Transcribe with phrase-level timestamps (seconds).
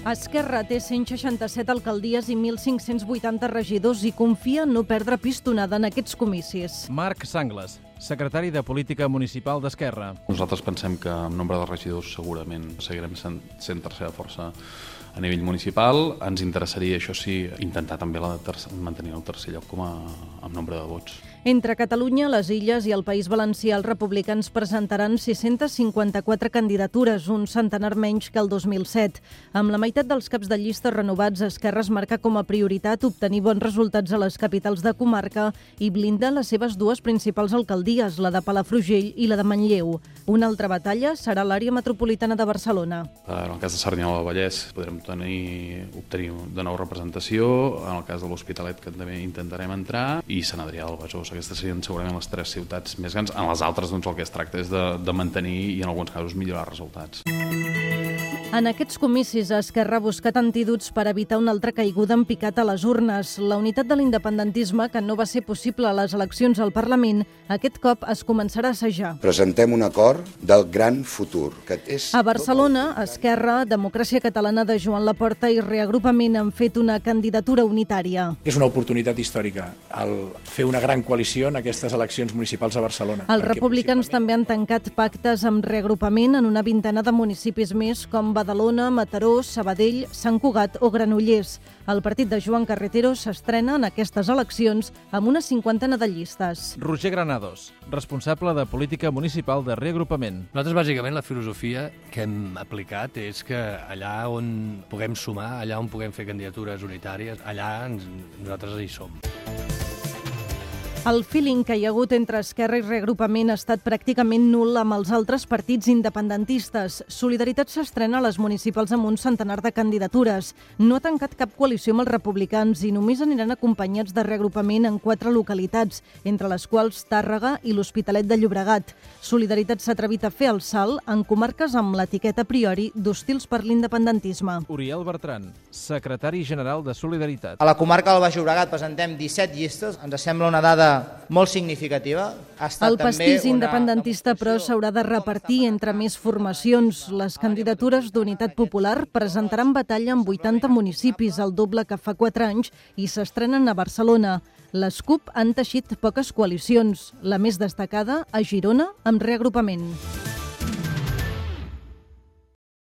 [0.00, 6.16] Esquerra té 167 alcaldies i 1.580 regidors i confia en no perdre pistonada en aquests
[6.16, 6.86] comicis.
[6.88, 10.14] Marc Sangles, secretari de Política Municipal d'Esquerra.
[10.28, 14.50] Nosaltres pensem que amb nombre de regidors segurament seguirem sent, sent tercera força
[15.14, 16.16] a nivell municipal.
[16.24, 19.92] Ens interessaria, això sí, intentar també la tercer, mantenir el tercer lloc com a,
[20.40, 21.18] amb nombre de vots.
[21.40, 27.94] Entre Catalunya, les Illes i el País Valencià, els republicans presentaran 654 candidatures, un centenar
[27.96, 29.22] menys que el 2007.
[29.56, 33.40] Amb la meitat dels caps de llista renovats, Esquerra es marca com a prioritat obtenir
[33.46, 35.48] bons resultats a les capitals de comarca
[35.78, 39.96] i blinda les seves dues principals alcaldies, la de Palafrugell i la de Manlleu.
[40.30, 43.00] Una altra batalla serà l'àrea metropolitana de Barcelona.
[43.26, 47.48] En el cas de Cerdanyola del Vallès podrem tenir, obtenir de nou representació,
[47.82, 51.58] en el cas de l'Hospitalet que també intentarem entrar, i Sant Adrià del Besòs aquestes
[51.58, 53.34] serien segurament les tres ciutats més grans.
[53.34, 56.14] En les altres doncs, el que es tracta és de, de mantenir i en alguns
[56.14, 57.24] casos millorar resultats.
[58.50, 62.64] En aquests comicis, Esquerra ha buscat antídots per evitar una altra caiguda en picat a
[62.66, 63.36] les urnes.
[63.38, 67.78] La unitat de l'independentisme, que no va ser possible a les eleccions al Parlament, aquest
[67.78, 69.12] cop es començarà a assajar.
[69.22, 71.52] Presentem un acord del gran futur.
[71.68, 76.98] Que és a Barcelona, Esquerra, Democràcia Catalana de Joan Laporta i Reagrupament han fet una
[76.98, 78.32] candidatura unitària.
[78.42, 79.68] És una oportunitat històrica
[80.02, 83.30] el fer una gran coalició en aquestes eleccions municipals a Barcelona.
[83.30, 88.34] Els republicans també han tancat pactes amb Reagrupament en una vintena de municipis més com
[88.40, 91.58] Badalona, Mataró, Sabadell, Sant Cugat o Granollers.
[91.92, 96.62] El partit de Joan Carretero s'estrena en aquestes eleccions amb una cinquantena de llistes.
[96.80, 100.46] Roger Granados, responsable de Política Municipal de Reagrupament.
[100.54, 104.48] Nosaltres, bàsicament, la filosofia que hem aplicat és que allà on
[104.88, 108.08] puguem sumar, allà on puguem fer candidatures unitàries, allà ens,
[108.40, 109.79] nosaltres hi som.
[111.08, 114.92] El feeling que hi ha hagut entre Esquerra i Reagrupament ha estat pràcticament nul amb
[114.98, 116.98] els altres partits independentistes.
[117.08, 120.50] Solidaritat s'estrena a les municipals amb un centenar de candidatures.
[120.76, 124.98] No ha tancat cap coalició amb els republicans i només aniran acompanyats de Reagrupament en
[125.00, 128.92] quatre localitats, entre les quals Tàrrega i l'Hospitalet de Llobregat.
[129.24, 133.62] Solidaritat s'ha atrevit a fer el salt en comarques amb l'etiqueta a priori d'hostils per
[133.64, 134.58] l'independentisme.
[134.68, 137.56] Oriol Bertran, secretari general de Solidaritat.
[137.56, 139.98] A la comarca del Baix Llobregat presentem 17 llistes.
[140.04, 140.89] Ens sembla una dada
[141.30, 142.34] molt significativa.
[142.58, 147.06] Ha estat el pastís una independentista, però, s'haurà de repartir entre més formacions.
[147.14, 152.72] Les candidatures d'Unitat Popular presentaran batalla en 80 municipis, el doble que fa 4 anys,
[152.96, 154.40] i s'estrenen a Barcelona.
[154.72, 159.86] Les CUP han teixit poques coalicions, la més destacada a Girona amb reagrupament.